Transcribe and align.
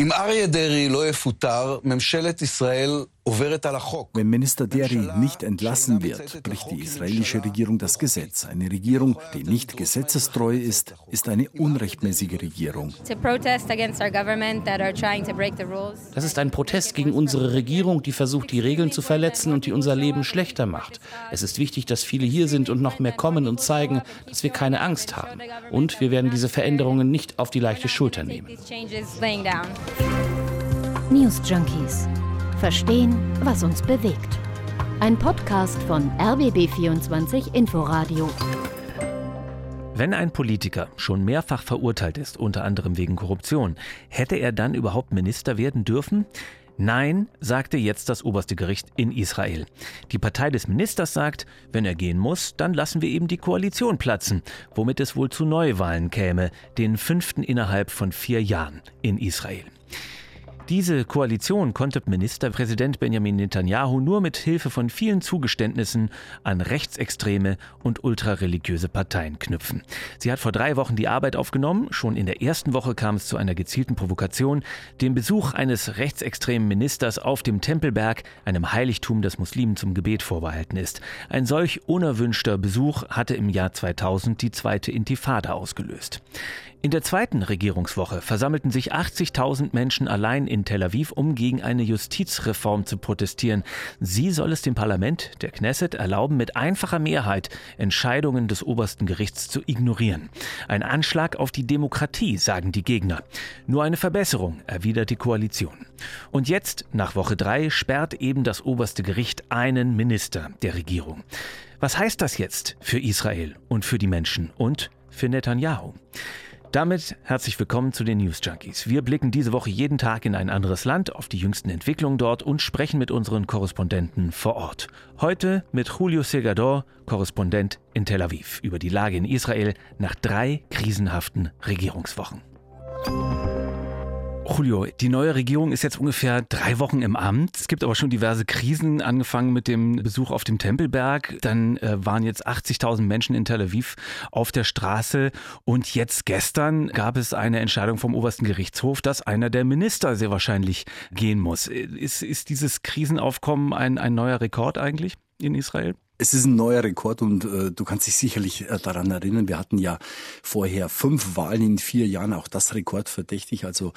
אם 0.00 0.12
אריה 0.12 0.46
דרעי 0.46 0.88
לא 0.88 1.08
יפוטר, 1.08 1.78
ממשלת 1.84 2.42
ישראל 2.42 3.04
Wenn 4.12 4.28
Minister 4.28 4.66
Deri 4.66 5.08
nicht 5.16 5.42
entlassen 5.44 6.02
wird, 6.02 6.42
bricht 6.42 6.70
die 6.70 6.80
israelische 6.80 7.44
Regierung 7.44 7.78
das 7.78 7.98
Gesetz. 7.98 8.44
Eine 8.44 8.70
Regierung, 8.70 9.18
die 9.34 9.44
nicht 9.44 9.76
gesetzestreu 9.76 10.56
ist, 10.56 10.94
ist 11.10 11.28
eine 11.28 11.48
unrechtmäßige 11.50 12.42
Regierung. 12.42 12.92
Das 16.14 16.24
ist 16.24 16.38
ein 16.38 16.50
Protest 16.50 16.94
gegen 16.94 17.12
unsere 17.12 17.52
Regierung, 17.52 18.02
die 18.02 18.12
versucht, 18.12 18.50
die 18.50 18.60
Regeln 18.60 18.90
zu 18.90 19.00
verletzen 19.00 19.52
und 19.52 19.66
die 19.66 19.72
unser 19.72 19.94
Leben 19.94 20.24
schlechter 20.24 20.66
macht. 20.66 20.98
Es 21.30 21.42
ist 21.42 21.58
wichtig, 21.58 21.86
dass 21.86 22.02
viele 22.02 22.26
hier 22.26 22.48
sind 22.48 22.68
und 22.68 22.82
noch 22.82 22.98
mehr 22.98 23.12
kommen 23.12 23.46
und 23.46 23.60
zeigen, 23.60 24.02
dass 24.26 24.42
wir 24.42 24.50
keine 24.50 24.80
Angst 24.80 25.16
haben. 25.16 25.40
Und 25.70 26.00
wir 26.00 26.10
werden 26.10 26.30
diese 26.30 26.48
Veränderungen 26.48 27.10
nicht 27.10 27.38
auf 27.38 27.50
die 27.50 27.60
leichte 27.60 27.88
Schulter 27.88 28.24
nehmen. 28.24 28.48
News 31.10 31.40
Junkies 31.44 32.08
Verstehen, 32.60 33.16
was 33.42 33.62
uns 33.62 33.80
bewegt. 33.80 34.38
Ein 35.00 35.18
Podcast 35.18 35.82
von 35.84 36.10
RBB24 36.18 37.54
Inforadio. 37.54 38.28
Wenn 39.94 40.12
ein 40.12 40.30
Politiker 40.30 40.88
schon 40.96 41.24
mehrfach 41.24 41.62
verurteilt 41.62 42.18
ist, 42.18 42.36
unter 42.36 42.62
anderem 42.62 42.98
wegen 42.98 43.16
Korruption, 43.16 43.76
hätte 44.10 44.36
er 44.36 44.52
dann 44.52 44.74
überhaupt 44.74 45.14
Minister 45.14 45.56
werden 45.56 45.86
dürfen? 45.86 46.26
Nein, 46.76 47.28
sagte 47.40 47.78
jetzt 47.78 48.10
das 48.10 48.22
oberste 48.22 48.56
Gericht 48.56 48.88
in 48.94 49.10
Israel. 49.10 49.64
Die 50.12 50.18
Partei 50.18 50.50
des 50.50 50.68
Ministers 50.68 51.14
sagt, 51.14 51.46
wenn 51.72 51.86
er 51.86 51.94
gehen 51.94 52.18
muss, 52.18 52.56
dann 52.56 52.74
lassen 52.74 53.00
wir 53.00 53.08
eben 53.08 53.26
die 53.26 53.38
Koalition 53.38 53.96
platzen, 53.96 54.42
womit 54.74 55.00
es 55.00 55.16
wohl 55.16 55.30
zu 55.30 55.46
Neuwahlen 55.46 56.10
käme, 56.10 56.50
den 56.76 56.98
fünften 56.98 57.42
innerhalb 57.42 57.90
von 57.90 58.12
vier 58.12 58.42
Jahren 58.42 58.82
in 59.00 59.16
Israel. 59.16 59.64
Diese 60.70 61.04
Koalition 61.04 61.74
konnte 61.74 62.00
Ministerpräsident 62.06 63.00
Benjamin 63.00 63.34
Netanyahu 63.34 63.98
nur 63.98 64.20
mit 64.20 64.36
Hilfe 64.36 64.70
von 64.70 64.88
vielen 64.88 65.20
Zugeständnissen 65.20 66.10
an 66.44 66.60
rechtsextreme 66.60 67.56
und 67.82 68.04
ultrareligiöse 68.04 68.88
Parteien 68.88 69.40
knüpfen. 69.40 69.82
Sie 70.18 70.30
hat 70.30 70.38
vor 70.38 70.52
drei 70.52 70.76
Wochen 70.76 70.94
die 70.94 71.08
Arbeit 71.08 71.34
aufgenommen. 71.34 71.88
Schon 71.90 72.14
in 72.14 72.26
der 72.26 72.40
ersten 72.40 72.72
Woche 72.72 72.94
kam 72.94 73.16
es 73.16 73.26
zu 73.26 73.36
einer 73.36 73.56
gezielten 73.56 73.96
Provokation, 73.96 74.62
dem 75.00 75.16
Besuch 75.16 75.54
eines 75.54 75.98
rechtsextremen 75.98 76.68
Ministers 76.68 77.18
auf 77.18 77.42
dem 77.42 77.60
Tempelberg, 77.60 78.22
einem 78.44 78.72
Heiligtum, 78.72 79.22
das 79.22 79.40
Muslimen 79.40 79.74
zum 79.74 79.92
Gebet 79.92 80.22
vorbehalten 80.22 80.76
ist. 80.76 81.00
Ein 81.28 81.46
solch 81.46 81.80
unerwünschter 81.88 82.58
Besuch 82.58 83.08
hatte 83.08 83.34
im 83.34 83.48
Jahr 83.48 83.72
2000 83.72 84.40
die 84.40 84.52
zweite 84.52 84.92
Intifada 84.92 85.52
ausgelöst. 85.52 86.22
In 86.82 86.90
der 86.90 87.02
zweiten 87.02 87.42
Regierungswoche 87.42 88.22
versammelten 88.22 88.70
sich 88.70 88.94
80.000 88.94 89.68
Menschen 89.72 90.08
allein 90.08 90.46
in 90.46 90.64
Tel 90.64 90.82
Aviv, 90.82 91.12
um 91.12 91.34
gegen 91.34 91.60
eine 91.60 91.82
Justizreform 91.82 92.86
zu 92.86 92.96
protestieren. 92.96 93.64
Sie 94.00 94.30
soll 94.30 94.50
es 94.50 94.62
dem 94.62 94.74
Parlament, 94.74 95.42
der 95.42 95.50
Knesset, 95.50 95.94
erlauben, 95.94 96.38
mit 96.38 96.56
einfacher 96.56 96.98
Mehrheit 96.98 97.50
Entscheidungen 97.76 98.48
des 98.48 98.62
obersten 98.62 99.04
Gerichts 99.04 99.48
zu 99.48 99.60
ignorieren. 99.66 100.30
Ein 100.68 100.82
Anschlag 100.82 101.36
auf 101.36 101.50
die 101.50 101.66
Demokratie, 101.66 102.38
sagen 102.38 102.72
die 102.72 102.82
Gegner. 102.82 103.24
Nur 103.66 103.84
eine 103.84 103.98
Verbesserung, 103.98 104.62
erwidert 104.66 105.10
die 105.10 105.16
Koalition. 105.16 105.84
Und 106.30 106.48
jetzt, 106.48 106.86
nach 106.94 107.14
Woche 107.14 107.36
drei, 107.36 107.68
sperrt 107.68 108.14
eben 108.14 108.42
das 108.42 108.64
oberste 108.64 109.02
Gericht 109.02 109.44
einen 109.50 109.96
Minister 109.96 110.48
der 110.62 110.74
Regierung. 110.76 111.24
Was 111.78 111.98
heißt 111.98 112.22
das 112.22 112.38
jetzt 112.38 112.78
für 112.80 112.98
Israel 112.98 113.56
und 113.68 113.84
für 113.84 113.98
die 113.98 114.06
Menschen 114.06 114.50
und 114.56 114.90
für 115.10 115.28
Netanyahu? 115.28 115.92
Damit 116.72 117.16
herzlich 117.24 117.58
willkommen 117.58 117.92
zu 117.92 118.04
den 118.04 118.18
News 118.18 118.38
Junkies. 118.44 118.88
Wir 118.88 119.02
blicken 119.02 119.32
diese 119.32 119.52
Woche 119.52 119.70
jeden 119.70 119.98
Tag 119.98 120.24
in 120.24 120.36
ein 120.36 120.48
anderes 120.48 120.84
Land, 120.84 121.12
auf 121.16 121.28
die 121.28 121.38
jüngsten 121.38 121.68
Entwicklungen 121.68 122.16
dort 122.16 122.44
und 122.44 122.62
sprechen 122.62 122.98
mit 122.98 123.10
unseren 123.10 123.48
Korrespondenten 123.48 124.30
vor 124.30 124.54
Ort. 124.54 124.86
Heute 125.20 125.64
mit 125.72 125.88
Julio 125.98 126.22
Segador, 126.22 126.84
Korrespondent 127.06 127.80
in 127.92 128.04
Tel 128.04 128.22
Aviv, 128.22 128.60
über 128.62 128.78
die 128.78 128.88
Lage 128.88 129.16
in 129.16 129.24
Israel 129.24 129.74
nach 129.98 130.14
drei 130.14 130.62
krisenhaften 130.70 131.50
Regierungswochen. 131.66 132.40
Julio, 134.56 134.86
die 135.00 135.08
neue 135.08 135.34
Regierung 135.34 135.72
ist 135.72 135.82
jetzt 135.82 135.98
ungefähr 135.98 136.42
drei 136.42 136.78
Wochen 136.78 137.02
im 137.02 137.16
Amt. 137.16 137.56
Es 137.56 137.66
gibt 137.66 137.82
aber 137.82 137.94
schon 137.94 138.10
diverse 138.10 138.44
Krisen, 138.44 139.00
angefangen 139.00 139.52
mit 139.52 139.68
dem 139.68 139.96
Besuch 139.96 140.30
auf 140.30 140.44
dem 140.44 140.58
Tempelberg. 140.58 141.38
Dann 141.40 141.76
äh, 141.78 142.04
waren 142.04 142.24
jetzt 142.24 142.46
80.000 142.46 143.02
Menschen 143.02 143.34
in 143.34 143.44
Tel 143.44 143.62
Aviv 143.62 143.96
auf 144.30 144.52
der 144.52 144.64
Straße. 144.64 145.30
Und 145.64 145.94
jetzt 145.94 146.26
gestern 146.26 146.88
gab 146.88 147.16
es 147.16 147.32
eine 147.32 147.60
Entscheidung 147.60 147.96
vom 147.96 148.14
obersten 148.14 148.44
Gerichtshof, 148.44 149.00
dass 149.00 149.22
einer 149.22 149.48
der 149.48 149.64
Minister 149.64 150.14
sehr 150.16 150.30
wahrscheinlich 150.30 150.84
gehen 151.10 151.38
muss. 151.38 151.66
Ist, 151.66 152.22
ist 152.22 152.48
dieses 152.50 152.82
Krisenaufkommen 152.82 153.72
ein, 153.72 153.96
ein 153.96 154.14
neuer 154.14 154.40
Rekord 154.40 154.76
eigentlich 154.76 155.14
in 155.40 155.54
Israel? 155.54 155.94
Es 156.18 156.34
ist 156.34 156.44
ein 156.44 156.54
neuer 156.54 156.84
Rekord 156.84 157.22
und 157.22 157.46
äh, 157.46 157.70
du 157.70 157.84
kannst 157.84 158.06
dich 158.06 158.14
sicherlich 158.14 158.68
äh, 158.68 158.78
daran 158.82 159.10
erinnern, 159.10 159.48
wir 159.48 159.58
hatten 159.58 159.78
ja 159.78 159.98
vorher 160.42 160.90
fünf 160.90 161.38
Wahlen 161.38 161.62
in 161.62 161.78
vier 161.78 162.06
Jahren, 162.06 162.34
auch 162.34 162.46
das 162.46 162.74
rekordverdächtig. 162.74 163.64
Also 163.64 163.94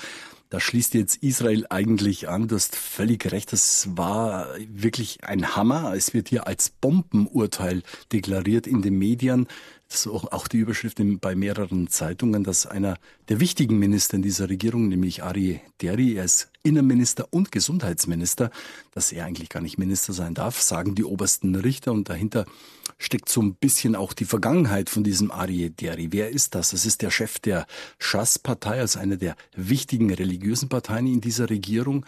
da 0.54 0.60
schließt 0.60 0.94
jetzt 0.94 1.16
Israel 1.24 1.66
eigentlich 1.72 2.30
an. 2.30 2.48
Du 2.48 2.54
hast 2.54 2.76
völlig 2.76 3.32
recht, 3.32 3.52
das 3.52 3.98
war 3.98 4.50
wirklich 4.72 5.24
ein 5.24 5.56
Hammer. 5.56 5.96
Es 5.96 6.14
wird 6.14 6.30
hier 6.30 6.46
als 6.46 6.70
Bombenurteil 6.70 7.82
deklariert 8.12 8.68
in 8.68 8.84
den 8.84 9.00
Medien. 9.00 9.48
Das 9.90 10.06
ist 10.06 10.08
auch 10.08 10.48
die 10.48 10.60
Überschrift 10.60 11.00
bei 11.22 11.34
mehreren 11.34 11.88
Zeitungen, 11.88 12.44
dass 12.44 12.68
einer 12.68 13.00
der 13.30 13.40
wichtigen 13.40 13.80
Minister 13.80 14.16
in 14.16 14.22
dieser 14.22 14.48
Regierung, 14.48 14.90
nämlich 14.90 15.24
Ari 15.24 15.60
Deri, 15.82 16.18
er 16.18 16.26
ist 16.26 16.52
Innenminister 16.62 17.30
und 17.32 17.52
Gesundheitsminister, 17.52 18.52
dass 18.92 19.12
er 19.12 19.26
eigentlich 19.26 19.50
gar 19.50 19.62
nicht 19.62 19.80
Minister 19.80 20.14
sein 20.14 20.36
darf, 20.36 20.62
sagen 20.62 20.94
die 20.94 21.04
obersten 21.04 21.56
Richter. 21.56 21.94
Und 21.94 22.10
dahinter 22.10 22.46
steckt 22.98 23.30
so 23.30 23.42
ein 23.42 23.56
bisschen 23.56 23.96
auch 23.96 24.14
die 24.14 24.26
Vergangenheit 24.26 24.90
von 24.90 25.04
diesem 25.04 25.32
Ari 25.32 25.70
Deri. 25.70 26.10
Wer 26.12 26.30
ist 26.30 26.56
das? 26.56 26.72
Das 26.72 26.86
ist 26.86 27.02
der 27.02 27.12
Chef 27.12 27.40
der 27.40 27.66
Schass-Partei, 28.00 28.80
also 28.80 29.00
eine 29.00 29.18
der 29.18 29.36
wichtigen 29.56 30.14
religiösen 30.14 30.70
Parteien 30.70 31.08
in 31.08 31.22
dieser 31.22 31.50
Regierung. 31.50 32.06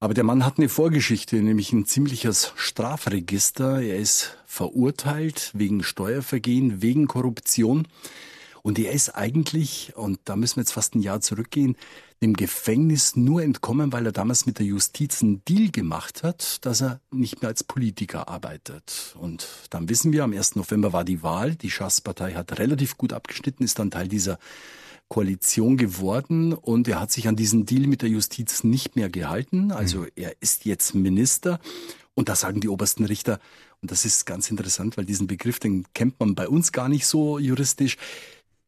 Aber 0.00 0.14
der 0.14 0.24
Mann 0.24 0.44
hat 0.44 0.58
eine 0.58 0.68
Vorgeschichte, 0.68 1.36
nämlich 1.36 1.72
ein 1.72 1.86
ziemliches 1.86 2.52
Strafregister. 2.56 3.80
Er 3.80 3.98
ist 3.98 4.36
verurteilt 4.44 5.50
wegen 5.54 5.82
Steuervergehen, 5.82 6.82
wegen 6.82 7.06
Korruption. 7.06 7.88
Und 8.66 8.78
er 8.78 8.92
ist 8.92 9.10
eigentlich, 9.10 9.92
und 9.94 10.20
da 10.24 10.36
müssen 10.36 10.56
wir 10.56 10.62
jetzt 10.62 10.72
fast 10.72 10.94
ein 10.94 11.02
Jahr 11.02 11.20
zurückgehen, 11.20 11.76
dem 12.22 12.32
Gefängnis 12.32 13.14
nur 13.14 13.42
entkommen, 13.42 13.92
weil 13.92 14.06
er 14.06 14.12
damals 14.12 14.46
mit 14.46 14.58
der 14.58 14.64
Justiz 14.64 15.22
einen 15.22 15.44
Deal 15.44 15.70
gemacht 15.70 16.22
hat, 16.22 16.64
dass 16.64 16.80
er 16.80 16.98
nicht 17.10 17.42
mehr 17.42 17.50
als 17.50 17.62
Politiker 17.62 18.26
arbeitet. 18.26 19.14
Und 19.18 19.46
dann 19.68 19.90
wissen 19.90 20.12
wir, 20.12 20.24
am 20.24 20.32
1. 20.32 20.56
November 20.56 20.94
war 20.94 21.04
die 21.04 21.22
Wahl. 21.22 21.56
Die 21.56 21.70
Schass-Partei 21.70 22.32
hat 22.32 22.58
relativ 22.58 22.96
gut 22.96 23.12
abgeschnitten, 23.12 23.64
ist 23.64 23.78
dann 23.78 23.90
Teil 23.90 24.08
dieser 24.08 24.38
Koalition 25.08 25.76
geworden 25.76 26.54
und 26.54 26.88
er 26.88 27.00
hat 27.00 27.12
sich 27.12 27.28
an 27.28 27.36
diesen 27.36 27.66
Deal 27.66 27.86
mit 27.86 28.00
der 28.00 28.08
Justiz 28.08 28.64
nicht 28.64 28.96
mehr 28.96 29.10
gehalten. 29.10 29.72
Also 29.72 30.00
mhm. 30.00 30.08
er 30.16 30.32
ist 30.40 30.64
jetzt 30.64 30.94
Minister 30.94 31.60
und 32.14 32.30
da 32.30 32.34
sagen 32.34 32.60
die 32.60 32.70
obersten 32.70 33.04
Richter, 33.04 33.40
und 33.82 33.90
das 33.90 34.06
ist 34.06 34.24
ganz 34.24 34.50
interessant, 34.50 34.96
weil 34.96 35.04
diesen 35.04 35.26
Begriff, 35.26 35.58
den 35.58 35.84
kennt 35.92 36.18
man 36.18 36.34
bei 36.34 36.48
uns 36.48 36.72
gar 36.72 36.88
nicht 36.88 37.06
so 37.06 37.38
juristisch, 37.38 37.98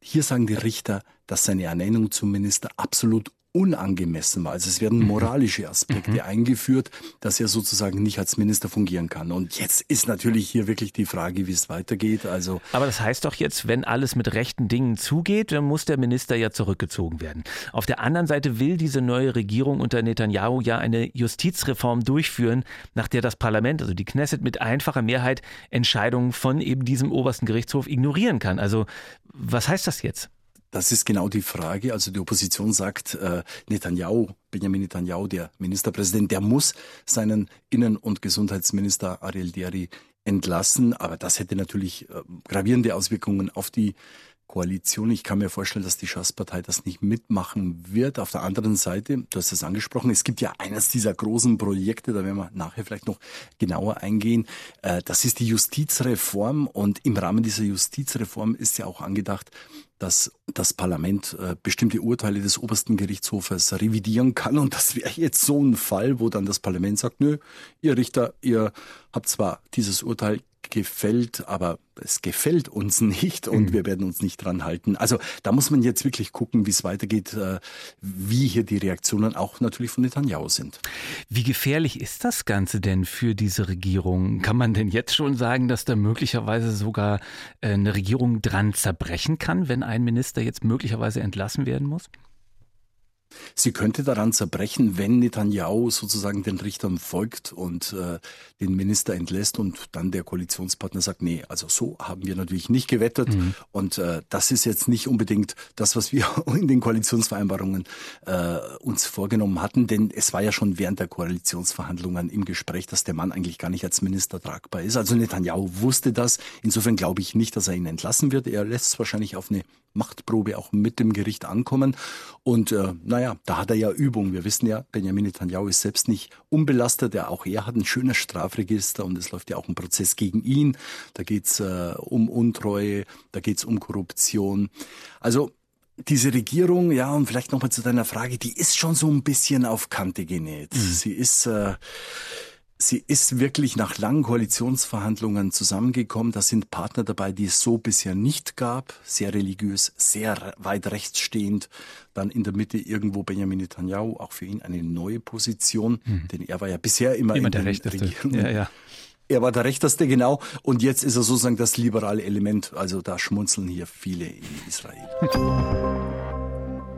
hier 0.01 0.23
sagen 0.23 0.47
die 0.47 0.53
Richter, 0.53 1.01
dass 1.27 1.45
seine 1.45 1.63
Ernennung 1.63 2.11
zum 2.11 2.31
Minister 2.31 2.69
absolut 2.77 3.31
unangemessen 3.57 4.43
war. 4.43 4.51
Also 4.51 4.69
es 4.69 4.81
werden 4.81 4.99
mhm. 4.99 5.07
moralische 5.07 5.67
Aspekte 5.67 6.11
mhm. 6.11 6.19
eingeführt, 6.19 6.91
dass 7.21 7.39
er 7.39 7.47
sozusagen 7.47 8.03
nicht 8.03 8.19
als 8.19 8.37
Minister 8.37 8.69
fungieren 8.69 9.09
kann. 9.09 9.31
Und 9.31 9.59
jetzt 9.59 9.81
ist 9.81 10.07
natürlich 10.07 10.47
hier 10.47 10.67
wirklich 10.67 10.93
die 10.93 11.05
Frage, 11.05 11.47
wie 11.47 11.53
es 11.53 11.67
weitergeht. 11.67 12.27
Also 12.27 12.61
Aber 12.71 12.85
das 12.85 13.01
heißt 13.01 13.25
doch 13.25 13.33
jetzt, 13.33 13.67
wenn 13.67 13.83
alles 13.83 14.15
mit 14.15 14.33
rechten 14.33 14.67
Dingen 14.67 14.95
zugeht, 14.95 15.51
dann 15.51 15.63
muss 15.63 15.85
der 15.85 15.97
Minister 15.97 16.35
ja 16.35 16.51
zurückgezogen 16.51 17.19
werden. 17.19 17.43
Auf 17.71 17.87
der 17.87 17.99
anderen 17.99 18.27
Seite 18.27 18.59
will 18.59 18.77
diese 18.77 19.01
neue 19.01 19.33
Regierung 19.33 19.79
unter 19.79 20.03
Netanyahu 20.03 20.61
ja 20.61 20.77
eine 20.77 21.09
Justizreform 21.17 22.03
durchführen, 22.03 22.63
nach 22.93 23.07
der 23.07 23.21
das 23.21 23.35
Parlament, 23.35 23.81
also 23.81 23.95
die 23.95 24.05
Knesset 24.05 24.43
mit 24.43 24.61
einfacher 24.61 25.01
Mehrheit 25.01 25.41
Entscheidungen 25.71 26.31
von 26.31 26.61
eben 26.61 26.85
diesem 26.85 27.11
obersten 27.11 27.47
Gerichtshof 27.47 27.87
ignorieren 27.87 28.37
kann. 28.37 28.59
Also 28.59 28.85
was 29.33 29.67
heißt 29.67 29.87
das 29.87 30.03
jetzt? 30.03 30.29
Das 30.71 30.91
ist 30.91 31.05
genau 31.05 31.29
die 31.29 31.41
Frage. 31.41 31.93
Also 31.93 32.11
die 32.11 32.19
Opposition 32.19 32.73
sagt, 32.73 33.15
äh, 33.15 33.43
Netanyahu, 33.69 34.27
Benjamin 34.51 34.81
Netanyahu, 34.81 35.27
der 35.27 35.51
Ministerpräsident, 35.59 36.31
der 36.31 36.41
muss 36.41 36.73
seinen 37.05 37.49
Innen- 37.69 37.97
und 37.97 38.21
Gesundheitsminister 38.21 39.23
Ariel 39.23 39.51
Deri 39.51 39.89
entlassen. 40.25 40.93
Aber 40.93 41.17
das 41.17 41.39
hätte 41.39 41.55
natürlich 41.55 42.09
äh, 42.09 42.21
gravierende 42.47 42.95
Auswirkungen 42.95 43.49
auf 43.49 43.71
die 43.71 43.95
Koalition. 44.47 45.11
Ich 45.11 45.23
kann 45.23 45.39
mir 45.39 45.49
vorstellen, 45.49 45.83
dass 45.83 45.97
die 45.97 46.07
Schasspartei 46.07 46.61
das 46.61 46.85
nicht 46.85 47.01
mitmachen 47.01 47.93
wird. 47.93 48.17
Auf 48.17 48.31
der 48.31 48.43
anderen 48.43 48.77
Seite, 48.77 49.25
du 49.29 49.39
hast 49.39 49.51
es 49.51 49.63
angesprochen, 49.63 50.09
es 50.09 50.23
gibt 50.23 50.39
ja 50.39 50.53
eines 50.57 50.89
dieser 50.89 51.13
großen 51.13 51.57
Projekte, 51.57 52.13
da 52.13 52.23
werden 52.23 52.37
wir 52.37 52.49
nachher 52.53 52.85
vielleicht 52.85 53.07
noch 53.07 53.19
genauer 53.59 53.97
eingehen. 53.97 54.47
Äh, 54.81 55.01
das 55.03 55.25
ist 55.25 55.39
die 55.39 55.47
Justizreform 55.47 56.67
und 56.67 57.05
im 57.05 57.17
Rahmen 57.17 57.43
dieser 57.43 57.63
Justizreform 57.63 58.55
ist 58.55 58.77
ja 58.77 58.85
auch 58.85 59.01
angedacht, 59.01 59.51
dass 59.99 60.31
das 60.53 60.73
Parlament 60.73 61.35
äh, 61.39 61.55
bestimmte 61.61 62.01
Urteile 62.01 62.41
des 62.41 62.57
obersten 62.57 62.97
Gerichtshofes 62.97 63.73
revidieren 63.81 64.35
kann. 64.35 64.57
Und 64.57 64.73
das 64.73 64.95
wäre 64.95 65.11
jetzt 65.15 65.41
so 65.43 65.61
ein 65.63 65.75
Fall, 65.75 66.19
wo 66.19 66.29
dann 66.29 66.45
das 66.45 66.59
Parlament 66.59 66.99
sagt, 66.99 67.19
nö, 67.19 67.37
ihr 67.81 67.97
Richter, 67.97 68.33
ihr 68.41 68.71
habt 69.11 69.27
zwar 69.27 69.61
dieses 69.73 70.03
Urteil 70.03 70.41
gefällt, 70.69 71.47
aber 71.47 71.79
es 72.01 72.21
gefällt 72.21 72.69
uns 72.69 73.01
nicht 73.01 73.47
und 73.47 73.69
mhm. 73.69 73.73
wir 73.73 73.85
werden 73.85 74.05
uns 74.05 74.21
nicht 74.21 74.37
dran 74.37 74.63
halten. 74.63 74.95
Also 74.95 75.17
da 75.43 75.51
muss 75.51 75.69
man 75.69 75.81
jetzt 75.83 76.03
wirklich 76.05 76.31
gucken, 76.31 76.65
wie 76.65 76.71
es 76.71 76.83
weitergeht, 76.83 77.33
äh, 77.33 77.59
wie 78.01 78.47
hier 78.47 78.63
die 78.63 78.77
Reaktionen 78.77 79.35
auch 79.35 79.59
natürlich 79.59 79.91
von 79.91 80.03
Netanyahu 80.03 80.49
sind. 80.49 80.79
Wie 81.29 81.43
gefährlich 81.43 81.99
ist 82.01 82.23
das 82.23 82.45
Ganze 82.45 82.81
denn 82.81 83.05
für 83.05 83.35
diese 83.35 83.67
Regierung? 83.67 84.41
Kann 84.41 84.57
man 84.57 84.73
denn 84.73 84.89
jetzt 84.89 85.15
schon 85.15 85.35
sagen, 85.35 85.67
dass 85.67 85.85
da 85.85 85.95
möglicherweise 85.95 86.71
sogar 86.75 87.19
äh, 87.61 87.69
eine 87.69 87.95
Regierung 87.95 88.41
dran 88.41 88.73
zerbrechen 88.73 89.39
kann, 89.39 89.67
wenn 89.67 89.83
ein 89.83 90.03
Minister 90.03 90.41
jetzt 90.41 90.63
möglicherweise 90.63 91.21
entlassen 91.21 91.65
werden 91.65 91.87
muss? 91.87 92.09
Sie 93.55 93.71
könnte 93.71 94.03
daran 94.03 94.33
zerbrechen, 94.33 94.97
wenn 94.97 95.19
Netanyahu 95.19 95.89
sozusagen 95.89 96.43
den 96.43 96.59
Richtern 96.59 96.97
folgt 96.97 97.51
und 97.51 97.93
äh, 97.93 98.19
den 98.59 98.75
Minister 98.75 99.13
entlässt 99.13 99.59
und 99.59 99.77
dann 99.91 100.11
der 100.11 100.23
Koalitionspartner 100.23 101.01
sagt, 101.01 101.21
nee, 101.21 101.43
also 101.49 101.67
so 101.67 101.97
haben 101.99 102.25
wir 102.25 102.35
natürlich 102.35 102.69
nicht 102.69 102.87
gewettet 102.87 103.29
mhm. 103.29 103.53
und 103.71 103.97
äh, 103.97 104.21
das 104.29 104.51
ist 104.51 104.65
jetzt 104.65 104.87
nicht 104.87 105.07
unbedingt 105.07 105.55
das, 105.75 105.95
was 105.95 106.11
wir 106.11 106.25
in 106.47 106.67
den 106.67 106.79
Koalitionsvereinbarungen 106.79 107.85
äh, 108.25 108.57
uns 108.79 109.05
vorgenommen 109.05 109.61
hatten, 109.61 109.87
denn 109.87 110.11
es 110.11 110.33
war 110.33 110.41
ja 110.41 110.51
schon 110.51 110.79
während 110.79 110.99
der 110.99 111.07
Koalitionsverhandlungen 111.07 112.29
im 112.29 112.45
Gespräch, 112.45 112.87
dass 112.87 113.03
der 113.03 113.13
Mann 113.13 113.31
eigentlich 113.31 113.57
gar 113.57 113.69
nicht 113.69 113.83
als 113.83 114.01
Minister 114.01 114.39
tragbar 114.39 114.81
ist. 114.81 114.97
Also 114.97 115.15
Netanyahu 115.15 115.69
wusste 115.81 116.13
das. 116.13 116.37
Insofern 116.61 116.95
glaube 116.95 117.21
ich 117.21 117.35
nicht, 117.35 117.55
dass 117.55 117.67
er 117.67 117.75
ihn 117.75 117.85
entlassen 117.85 118.31
wird. 118.31 118.47
Er 118.47 118.65
lässt 118.65 118.93
es 118.93 118.99
wahrscheinlich 118.99 119.35
auf 119.35 119.51
eine 119.51 119.63
Machtprobe 119.97 120.57
auch 120.57 120.71
mit 120.71 120.99
dem 120.99 121.11
Gericht 121.11 121.45
ankommen 121.45 121.95
und 122.43 122.71
äh, 122.71 122.93
naja, 123.03 123.35
da 123.45 123.57
hat 123.57 123.71
er 123.71 123.75
ja 123.75 123.91
Übung. 123.91 124.31
Wir 124.31 124.45
wissen 124.45 124.67
ja, 124.67 124.85
Benjamin 124.93 125.25
Netanyahu 125.25 125.67
ist 125.67 125.81
selbst 125.81 126.07
nicht 126.07 126.31
unbelastet. 126.49 127.13
Ja, 127.13 127.27
auch 127.27 127.45
er 127.45 127.67
hat 127.67 127.75
ein 127.75 127.83
schönes 127.83 128.15
Strafregister 128.15 129.03
und 129.03 129.17
es 129.17 129.31
läuft 129.31 129.49
ja 129.49 129.57
auch 129.57 129.67
ein 129.67 129.75
Prozess 129.75 130.15
gegen 130.15 130.43
ihn. 130.43 130.77
Da 131.13 131.23
geht's 131.23 131.59
äh, 131.59 131.93
um 131.97 132.29
Untreue, 132.29 133.03
da 133.33 133.41
geht's 133.41 133.65
um 133.65 133.81
Korruption. 133.81 134.69
Also 135.19 135.51
diese 136.07 136.33
Regierung, 136.33 136.91
ja, 136.91 137.11
und 137.11 137.25
vielleicht 137.25 137.51
nochmal 137.51 137.71
zu 137.71 137.81
deiner 137.81 138.05
Frage, 138.05 138.37
die 138.37 138.53
ist 138.53 138.77
schon 138.77 138.93
so 138.93 139.09
ein 139.09 139.23
bisschen 139.23 139.65
auf 139.65 139.89
Kante 139.89 140.25
genäht. 140.25 140.73
Mhm. 140.75 140.79
Sie 140.79 141.11
ist 141.11 141.47
äh, 141.47 141.73
Sie 142.79 143.03
ist 143.07 143.39
wirklich 143.39 143.75
nach 143.75 143.97
langen 143.97 144.21
Koalitionsverhandlungen 144.21 145.51
zusammengekommen. 145.51 146.31
Da 146.31 146.43
sind 146.43 146.69
Partner 146.69 147.03
dabei, 147.03 147.31
die 147.31 147.45
es 147.45 147.59
so 147.59 147.79
bisher 147.79 148.13
nicht 148.13 148.55
gab. 148.55 148.93
Sehr 149.03 149.33
religiös, 149.33 149.93
sehr 149.97 150.53
weit 150.57 150.91
rechts 150.91 151.19
stehend. 151.19 151.69
Dann 152.13 152.29
in 152.29 152.43
der 152.43 152.53
Mitte 152.53 152.77
irgendwo 152.77 153.23
Benjamin 153.23 153.59
Netanyahu, 153.59 154.17
auch 154.17 154.31
für 154.31 154.45
ihn 154.45 154.61
eine 154.61 154.83
neue 154.83 155.19
Position, 155.19 156.01
mhm. 156.05 156.27
denn 156.27 156.41
er 156.43 156.61
war 156.61 156.67
ja 156.67 156.77
bisher 156.77 157.15
immer, 157.15 157.35
immer 157.35 157.47
in 157.47 157.51
der 157.51 157.65
Rechteste. 157.65 158.13
Ja, 158.29 158.49
ja. 158.49 158.69
Er 159.27 159.41
war 159.41 159.51
der 159.51 159.65
Rechteste, 159.65 160.07
genau. 160.07 160.39
Und 160.61 160.81
jetzt 160.81 161.03
ist 161.03 161.15
er 161.15 161.23
sozusagen 161.23 161.57
das 161.57 161.77
liberale 161.77 162.23
Element. 162.23 162.73
Also 162.75 163.01
da 163.01 163.19
schmunzeln 163.19 163.67
hier 163.67 163.87
viele 163.87 164.25
in 164.25 164.43
Israel. 164.67 165.07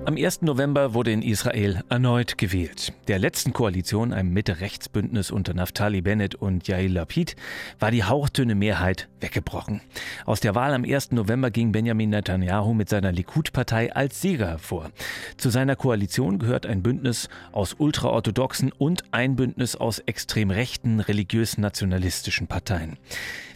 Am 0.09 0.17
1. 0.17 0.41
November 0.41 0.95
wurde 0.95 1.11
in 1.11 1.21
Israel 1.21 1.83
erneut 1.87 2.39
gewählt. 2.39 2.93
Der 3.07 3.19
letzten 3.19 3.53
Koalition, 3.53 4.11
einem 4.11 4.33
Mitte-Rechts-Bündnis 4.33 5.29
unter 5.29 5.53
Naftali 5.53 6.01
Bennett 6.01 6.33
und 6.33 6.67
Yair 6.67 6.89
Lapid, 6.89 7.35
war 7.77 7.91
die 7.91 8.03
hauchdünne 8.03 8.55
Mehrheit 8.55 9.07
weggebrochen. 9.21 9.81
Aus 10.25 10.39
der 10.39 10.55
Wahl 10.55 10.73
am 10.73 10.83
1. 10.83 11.11
November 11.11 11.51
ging 11.51 11.71
Benjamin 11.71 12.09
Netanyahu 12.09 12.73
mit 12.73 12.89
seiner 12.89 13.11
Likud-Partei 13.11 13.93
als 13.93 14.21
Sieger 14.21 14.47
hervor. 14.47 14.91
Zu 15.37 15.49
seiner 15.49 15.75
Koalition 15.75 16.39
gehört 16.39 16.65
ein 16.65 16.83
Bündnis 16.83 17.29
aus 17.51 17.75
ultraorthodoxen 17.77 18.71
und 18.71 19.03
ein 19.11 19.35
Bündnis 19.35 19.75
aus 19.75 19.99
extrem 19.99 20.51
rechten 20.51 20.99
religiös-nationalistischen 20.99 22.47
Parteien. 22.47 22.97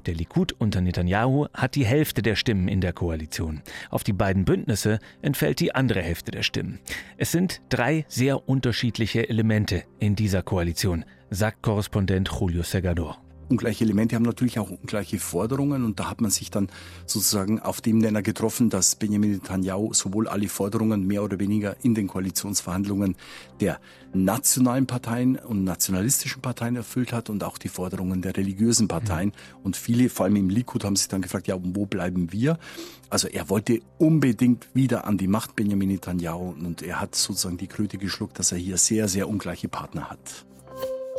Der 0.05 0.13
Likud 0.13 0.53
unter 0.57 0.81
Netanyahu 0.81 1.47
hat 1.53 1.75
die 1.75 1.85
Hälfte 1.85 2.21
der 2.21 2.35
Stimmen 2.35 2.67
in 2.67 2.81
der 2.81 2.91
Koalition. 2.91 3.61
Auf 3.89 4.03
die 4.03 4.11
beiden 4.13 4.43
Bündnisse 4.43 4.99
entfällt 5.21 5.59
die 5.61 5.73
andere 5.73 6.01
Hälfte 6.01 6.31
der 6.31 6.43
Stimmen. 6.43 6.79
Es 7.17 7.31
sind 7.31 7.61
drei 7.69 8.05
sehr 8.09 8.49
unterschiedliche 8.49 9.29
Elemente 9.29 9.83
in 9.99 10.15
dieser 10.15 10.43
Koalition, 10.43 11.05
sagt 11.29 11.61
Korrespondent 11.61 12.29
Julio 12.39 12.63
Segador 12.63 13.22
ungleiche 13.53 13.83
Elemente 13.83 14.15
haben 14.15 14.23
natürlich 14.23 14.57
auch 14.57 14.71
ungleiche 14.71 15.19
Forderungen 15.19 15.85
und 15.85 15.99
da 15.99 16.09
hat 16.09 16.21
man 16.21 16.31
sich 16.31 16.49
dann 16.49 16.69
sozusagen 17.05 17.59
auf 17.59 17.81
dem 17.81 17.99
Nenner 17.99 18.23
getroffen, 18.23 18.71
dass 18.71 18.95
Benjamin 18.95 19.33
Netanyahu 19.33 19.93
sowohl 19.93 20.27
alle 20.27 20.49
Forderungen 20.49 21.05
mehr 21.05 21.23
oder 21.23 21.37
weniger 21.37 21.75
in 21.83 21.93
den 21.93 22.07
Koalitionsverhandlungen 22.07 23.15
der 23.59 23.79
nationalen 24.11 24.87
Parteien 24.87 25.35
und 25.35 25.63
nationalistischen 25.63 26.41
Parteien 26.41 26.75
erfüllt 26.75 27.13
hat 27.13 27.29
und 27.29 27.43
auch 27.43 27.59
die 27.59 27.69
Forderungen 27.69 28.23
der 28.23 28.35
religiösen 28.35 28.87
Parteien. 28.87 29.29
Mhm. 29.29 29.65
Und 29.65 29.77
viele, 29.77 30.09
vor 30.09 30.25
allem 30.25 30.35
im 30.35 30.49
Likud, 30.49 30.83
haben 30.83 30.95
sich 30.95 31.07
dann 31.07 31.21
gefragt, 31.21 31.47
ja, 31.47 31.55
wo 31.61 31.85
bleiben 31.85 32.31
wir? 32.31 32.57
Also 33.11 33.27
er 33.27 33.49
wollte 33.49 33.81
unbedingt 33.99 34.67
wieder 34.73 35.05
an 35.05 35.19
die 35.19 35.27
Macht 35.27 35.55
Benjamin 35.55 35.89
Netanyahu 35.89 36.55
und 36.59 36.81
er 36.81 36.99
hat 36.99 37.13
sozusagen 37.13 37.57
die 37.57 37.67
Kröte 37.67 37.99
geschluckt, 37.99 38.39
dass 38.39 38.51
er 38.51 38.57
hier 38.57 38.77
sehr, 38.77 39.07
sehr 39.07 39.29
ungleiche 39.29 39.67
Partner 39.67 40.09
hat. 40.09 40.45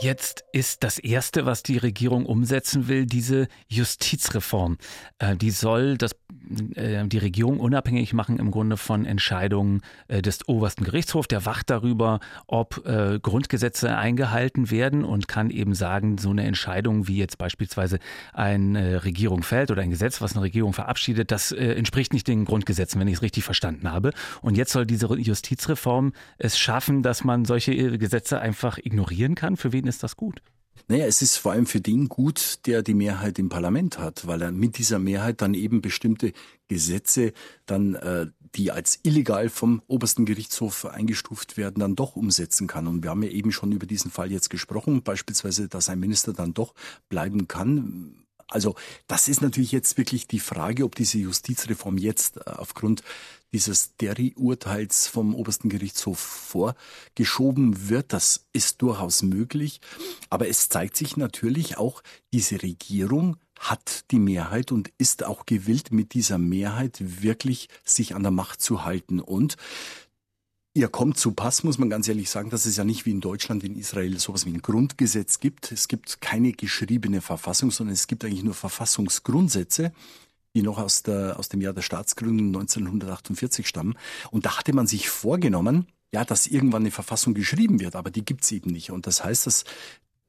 Jetzt 0.00 0.44
ist 0.50 0.82
das 0.82 0.98
Erste, 0.98 1.46
was 1.46 1.62
die 1.62 1.78
Regierung 1.78 2.26
umsetzen 2.26 2.88
will, 2.88 3.06
diese 3.06 3.46
Justizreform. 3.68 4.76
Äh, 5.18 5.36
die 5.36 5.50
soll 5.50 5.96
das, 5.96 6.16
äh, 6.74 7.06
die 7.06 7.18
Regierung 7.18 7.60
unabhängig 7.60 8.12
machen 8.12 8.40
im 8.40 8.50
Grunde 8.50 8.76
von 8.76 9.04
Entscheidungen 9.06 9.82
äh, 10.08 10.20
des 10.20 10.48
obersten 10.48 10.82
Gerichtshofs. 10.82 11.28
Der 11.28 11.46
wacht 11.46 11.70
darüber, 11.70 12.20
ob 12.46 12.82
Grundgesetze 12.84 13.96
eingehalten 13.96 14.70
werden 14.70 15.04
und 15.04 15.28
kann 15.28 15.50
eben 15.50 15.74
sagen, 15.74 16.18
so 16.18 16.30
eine 16.30 16.44
Entscheidung 16.44 17.08
wie 17.08 17.16
jetzt 17.16 17.38
beispielsweise 17.38 17.98
eine 18.32 19.04
Regierung 19.04 19.42
fällt 19.42 19.70
oder 19.70 19.82
ein 19.82 19.90
Gesetz, 19.90 20.20
was 20.20 20.32
eine 20.32 20.42
Regierung 20.42 20.72
verabschiedet, 20.72 21.30
das 21.30 21.52
entspricht 21.52 22.12
nicht 22.12 22.26
den 22.26 22.44
Grundgesetzen, 22.44 23.00
wenn 23.00 23.08
ich 23.08 23.14
es 23.14 23.22
richtig 23.22 23.44
verstanden 23.44 23.90
habe. 23.90 24.12
Und 24.42 24.56
jetzt 24.56 24.72
soll 24.72 24.86
diese 24.86 25.06
Justizreform 25.14 26.12
es 26.38 26.58
schaffen, 26.58 27.02
dass 27.02 27.24
man 27.24 27.44
solche 27.44 27.98
Gesetze 27.98 28.40
einfach 28.40 28.78
ignorieren 28.78 29.34
kann. 29.34 29.56
Für 29.56 29.72
wen 29.72 29.83
wen 29.84 29.88
ist 29.88 30.02
das 30.02 30.16
gut? 30.16 30.42
Naja, 30.88 31.06
es 31.06 31.22
ist 31.22 31.36
vor 31.36 31.52
allem 31.52 31.66
für 31.66 31.80
den 31.80 32.08
gut, 32.08 32.66
der 32.66 32.82
die 32.82 32.94
Mehrheit 32.94 33.38
im 33.38 33.48
Parlament 33.48 33.98
hat, 33.98 34.26
weil 34.26 34.42
er 34.42 34.50
mit 34.50 34.76
dieser 34.76 34.98
Mehrheit 34.98 35.40
dann 35.40 35.54
eben 35.54 35.80
bestimmte 35.80 36.32
Gesetze 36.68 37.32
dann, 37.66 37.94
äh, 37.94 38.26
die 38.54 38.70
als 38.70 38.98
illegal 39.02 39.48
vom 39.48 39.82
obersten 39.86 40.26
Gerichtshof 40.26 40.84
eingestuft 40.86 41.56
werden, 41.56 41.80
dann 41.80 41.96
doch 41.96 42.16
umsetzen 42.16 42.66
kann. 42.66 42.86
Und 42.86 43.02
wir 43.02 43.10
haben 43.10 43.22
ja 43.22 43.30
eben 43.30 43.52
schon 43.52 43.72
über 43.72 43.86
diesen 43.86 44.10
Fall 44.10 44.30
jetzt 44.32 44.50
gesprochen, 44.50 45.02
beispielsweise, 45.02 45.68
dass 45.68 45.88
ein 45.88 46.00
Minister 46.00 46.32
dann 46.32 46.54
doch 46.54 46.74
bleiben 47.08 47.46
kann, 47.48 48.24
also 48.48 48.74
das 49.06 49.28
ist 49.28 49.42
natürlich 49.42 49.72
jetzt 49.72 49.98
wirklich 49.98 50.28
die 50.28 50.38
Frage, 50.38 50.84
ob 50.84 50.94
diese 50.94 51.18
Justizreform 51.18 51.98
jetzt 51.98 52.36
äh, 52.36 52.50
aufgrund 52.50 53.02
dieses 53.54 53.96
Derry-Urteils 53.96 55.06
vom 55.06 55.34
obersten 55.34 55.68
Gerichtshof 55.68 56.18
vorgeschoben 56.18 57.88
wird. 57.88 58.12
Das 58.12 58.46
ist 58.52 58.82
durchaus 58.82 59.22
möglich. 59.22 59.80
Aber 60.28 60.48
es 60.48 60.68
zeigt 60.68 60.96
sich 60.96 61.16
natürlich 61.16 61.78
auch, 61.78 62.02
diese 62.32 62.60
Regierung 62.62 63.36
hat 63.58 64.10
die 64.10 64.18
Mehrheit 64.18 64.72
und 64.72 64.90
ist 64.98 65.24
auch 65.24 65.46
gewillt, 65.46 65.92
mit 65.92 66.12
dieser 66.12 66.36
Mehrheit 66.36 67.22
wirklich 67.22 67.68
sich 67.84 68.14
an 68.14 68.22
der 68.22 68.32
Macht 68.32 68.60
zu 68.60 68.84
halten. 68.84 69.20
Und 69.20 69.56
Ihr 70.76 70.88
kommt 70.88 71.16
zu 71.16 71.30
Pass, 71.30 71.62
muss 71.62 71.78
man 71.78 71.88
ganz 71.88 72.08
ehrlich 72.08 72.28
sagen, 72.28 72.50
dass 72.50 72.66
es 72.66 72.76
ja 72.76 72.82
nicht 72.82 73.06
wie 73.06 73.12
in 73.12 73.20
Deutschland, 73.20 73.62
in 73.62 73.76
Israel 73.76 74.18
sowas 74.18 74.44
wie 74.44 74.50
ein 74.50 74.60
Grundgesetz 74.60 75.38
gibt. 75.38 75.70
Es 75.70 75.86
gibt 75.86 76.20
keine 76.20 76.50
geschriebene 76.50 77.20
Verfassung, 77.20 77.70
sondern 77.70 77.94
es 77.94 78.08
gibt 78.08 78.24
eigentlich 78.24 78.42
nur 78.42 78.54
Verfassungsgrundsätze, 78.54 79.92
die 80.54 80.62
noch 80.62 80.78
aus, 80.78 81.02
der, 81.02 81.38
aus 81.38 81.48
dem 81.48 81.60
Jahr 81.60 81.72
der 81.72 81.82
Staatsgründung 81.82 82.48
1948 82.48 83.66
stammen. 83.66 83.94
Und 84.30 84.46
da 84.46 84.58
hatte 84.58 84.72
man 84.72 84.86
sich 84.86 85.08
vorgenommen, 85.08 85.86
ja, 86.12 86.24
dass 86.24 86.46
irgendwann 86.46 86.82
eine 86.82 86.92
Verfassung 86.92 87.34
geschrieben 87.34 87.80
wird, 87.80 87.96
aber 87.96 88.10
die 88.10 88.24
gibt's 88.24 88.52
eben 88.52 88.70
nicht. 88.70 88.92
Und 88.92 89.06
das 89.06 89.24
heißt, 89.24 89.46
dass 89.46 89.64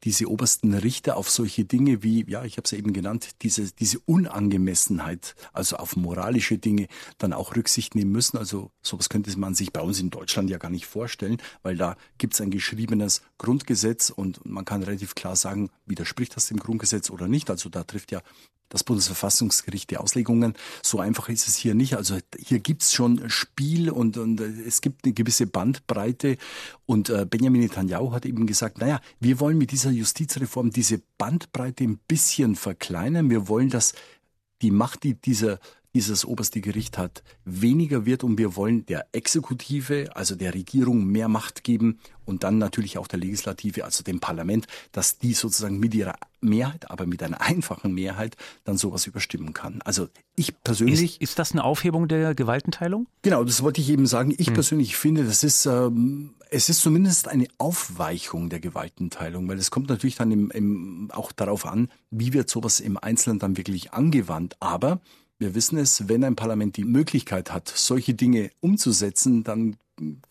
diese 0.04 0.30
obersten 0.30 0.74
Richter 0.74 1.18
auf 1.18 1.30
solche 1.30 1.66
Dinge 1.66 2.04
wie, 2.04 2.30
ja, 2.30 2.44
ich 2.44 2.58
habe 2.58 2.66
es 2.66 2.74
eben 2.74 2.94
genannt, 2.94 3.30
diese, 3.42 3.72
diese 3.72 4.00
Unangemessenheit, 4.00 5.36
also 5.52 5.78
auf 5.78 5.96
moralische 5.96 6.60
Dinge 6.60 6.88
dann 7.18 7.34
auch 7.34 7.56
Rücksicht 7.56 7.96
nehmen 7.96 8.12
müssen. 8.12 8.38
Also 8.38 8.72
sowas 8.84 9.10
könnte 9.10 9.38
man 9.40 9.56
sich 9.56 9.74
bei 9.74 9.82
uns 9.82 10.00
in 10.00 10.12
Deutschland 10.12 10.50
ja 10.50 10.60
gar 10.60 10.70
nicht 10.70 10.86
vorstellen, 10.86 11.38
weil 11.64 11.76
da 11.76 11.98
gibt 12.20 12.36
es 12.36 12.42
ein 12.42 12.52
geschriebenes 12.52 13.22
Grundgesetz 13.40 14.12
und 14.12 14.46
man 14.46 14.66
kann 14.66 14.84
relativ 14.84 15.16
klar 15.16 15.36
sagen, 15.36 15.70
widerspricht 15.88 16.36
das 16.36 16.48
dem 16.48 16.58
Grundgesetz 16.58 17.10
oder 17.10 17.28
nicht. 17.28 17.50
Also 17.50 17.70
da 17.70 17.84
trifft 17.84 18.12
ja 18.12 18.22
das 18.70 18.84
Bundesverfassungsgericht 18.84 19.90
die 19.92 19.98
Auslegungen. 19.98 20.54
So 20.82 21.00
einfach 21.00 21.30
ist 21.30 21.48
es 21.48 21.56
hier 21.56 21.76
nicht. 21.76 21.96
Also 21.96 22.18
hier 22.38 22.60
gibt's 22.60 22.94
schon 22.94 23.30
Spiel 23.30 23.90
und, 23.90 24.18
und 24.18 24.40
es 24.40 24.82
gibt 24.82 25.06
eine 25.06 25.14
gewisse 25.14 25.48
Bandbreite. 25.48 26.38
Und 26.86 27.10
äh, 27.10 27.26
Benjamin 27.30 27.62
Netanyahu 27.62 28.12
hat 28.12 28.26
eben 28.26 28.48
gesagt, 28.48 28.80
naja, 28.80 29.00
wir 29.20 29.40
wollen 29.40 29.58
mit 29.58 29.72
dieser 29.72 29.92
Justizreform 29.92 30.72
diese 30.72 31.02
Bandbreite 31.18 31.84
ein 31.84 32.00
bisschen 32.08 32.56
verkleinern. 32.56 33.30
Wir 33.30 33.48
wollen, 33.48 33.70
dass 33.70 33.94
die 34.62 34.72
Macht, 34.72 35.04
die 35.04 35.14
dieser 35.14 35.60
dieses 35.96 36.26
oberste 36.26 36.62
Gericht 36.62 36.98
hat, 36.98 37.24
weniger 37.46 38.06
wird 38.06 38.24
und 38.24 38.38
wir 38.38 38.56
wollen 38.56 38.86
der 38.86 39.08
Exekutive, 39.14 40.10
also 40.14 40.36
der 40.36 40.54
Regierung, 40.54 41.06
mehr 41.06 41.30
Macht 41.30 41.64
geben 41.64 42.00
und 42.26 42.44
dann 42.44 42.58
natürlich 42.58 42.98
auch 42.98 43.08
der 43.08 43.20
Legislative, 43.20 43.86
also 43.86 44.04
dem 44.04 44.20
Parlament, 44.20 44.68
dass 44.92 45.18
die 45.18 45.34
sozusagen 45.34 45.80
mit 45.80 45.96
ihrer 45.96 46.16
Mehrheit, 46.42 46.92
aber 46.92 47.08
mit 47.08 47.24
einer 47.24 47.42
einfachen 47.42 47.94
Mehrheit 47.94 48.36
dann 48.66 48.78
sowas 48.78 49.08
überstimmen 49.08 49.54
kann. 49.54 49.82
Also 49.84 50.10
ich 50.36 50.54
persönlich. 50.64 51.16
Ist, 51.16 51.32
ist 51.32 51.40
das 51.40 51.54
eine 51.54 51.64
Aufhebung 51.64 52.08
der 52.08 52.36
Gewaltenteilung? 52.36 53.08
Genau, 53.22 53.44
das 53.46 53.64
wollte 53.64 53.80
ich 53.80 53.90
eben 53.90 54.06
sagen. 54.06 54.36
Ich 54.38 54.48
hm. 54.48 54.54
persönlich 54.54 54.98
finde, 54.98 55.24
das 55.24 55.44
ist 55.44 55.66
ähm, 55.66 56.36
es 56.50 56.70
ist 56.70 56.82
zumindest 56.82 57.28
eine 57.28 57.48
Aufweichung 57.58 58.50
der 58.50 58.60
Gewaltenteilung, 58.60 59.48
weil 59.48 59.58
es 59.58 59.72
kommt 59.72 59.90
natürlich 59.90 60.16
dann 60.16 60.32
im, 60.32 60.52
im, 60.52 61.10
auch 61.12 61.32
darauf 61.32 61.66
an, 61.66 61.90
wie 62.12 62.34
wird 62.34 62.50
sowas 62.50 62.80
im 62.80 62.98
Einzelnen 62.98 63.40
dann 63.40 63.58
wirklich 63.58 63.94
angewandt. 63.94 64.56
Aber 64.60 65.02
wir 65.46 65.54
wissen 65.54 65.78
es, 65.78 66.10
wenn 66.10 66.24
ein 66.24 66.36
Parlament 66.36 66.76
die 66.76 66.84
Möglichkeit 66.84 67.54
hat, 67.54 67.68
solche 67.70 68.16
Dinge 68.16 68.50
umzusetzen, 68.62 69.44
dann 69.44 69.78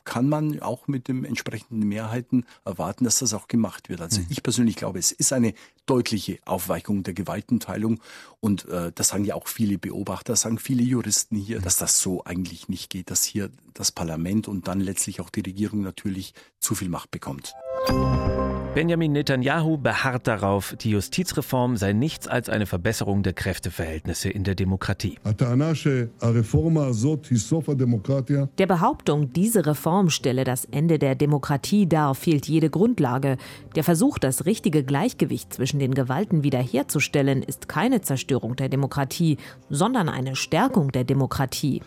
kann 0.02 0.28
man 0.28 0.60
auch 0.60 0.88
mit 0.88 1.06
den 1.06 1.24
entsprechenden 1.24 1.88
Mehrheiten 1.88 2.44
erwarten, 2.64 3.04
dass 3.04 3.20
das 3.20 3.32
auch 3.32 3.46
gemacht 3.46 3.88
wird. 3.88 4.00
Also 4.00 4.20
mhm. 4.20 4.26
ich 4.28 4.42
persönlich 4.42 4.74
glaube, 4.74 4.98
es 4.98 5.12
ist 5.12 5.32
eine 5.32 5.54
deutliche 5.86 6.38
Aufweichung 6.44 7.04
der 7.04 7.14
Gewaltenteilung 7.14 8.00
und 8.40 8.68
äh, 8.68 8.90
das 8.92 9.08
sagen 9.08 9.24
ja 9.24 9.36
auch 9.36 9.46
viele 9.46 9.78
Beobachter, 9.78 10.34
sagen 10.34 10.58
viele 10.58 10.82
Juristen 10.82 11.36
hier, 11.36 11.60
dass 11.60 11.76
das 11.76 12.00
so 12.00 12.24
eigentlich 12.24 12.68
nicht 12.68 12.90
geht, 12.90 13.10
dass 13.10 13.22
hier 13.22 13.50
das 13.72 13.92
Parlament 13.92 14.48
und 14.48 14.66
dann 14.66 14.80
letztlich 14.80 15.20
auch 15.20 15.30
die 15.30 15.40
Regierung 15.40 15.80
natürlich 15.80 16.34
zu 16.58 16.74
viel 16.74 16.88
Macht 16.88 17.12
bekommt. 17.12 17.54
Benjamin 18.74 19.12
Netanyahu 19.12 19.78
beharrt 19.78 20.26
darauf, 20.26 20.74
die 20.80 20.90
Justizreform 20.90 21.76
sei 21.76 21.92
nichts 21.92 22.26
als 22.26 22.48
eine 22.48 22.66
Verbesserung 22.66 23.22
der 23.22 23.32
Kräfteverhältnisse 23.32 24.30
in 24.30 24.42
der 24.42 24.56
Demokratie. 24.56 25.16
Der 28.58 28.66
Behauptung, 28.66 29.32
diese 29.32 29.66
Reform 29.66 30.10
stelle 30.10 30.42
das 30.42 30.64
Ende 30.64 30.98
der 30.98 31.14
Demokratie 31.14 31.88
dar, 31.88 32.16
fehlt 32.16 32.48
jede 32.48 32.68
Grundlage. 32.68 33.36
Der 33.76 33.84
Versuch, 33.84 34.18
das 34.18 34.44
richtige 34.44 34.82
Gleichgewicht 34.82 35.52
zwischen 35.52 35.78
den 35.78 35.94
Gewalten 35.94 36.42
wiederherzustellen, 36.42 37.44
ist 37.44 37.68
keine 37.68 38.00
Zerstörung 38.00 38.56
der 38.56 38.68
Demokratie, 38.68 39.36
sondern 39.70 40.08
eine 40.08 40.34
Stärkung 40.34 40.90
der 40.90 41.04
Demokratie. 41.04 41.80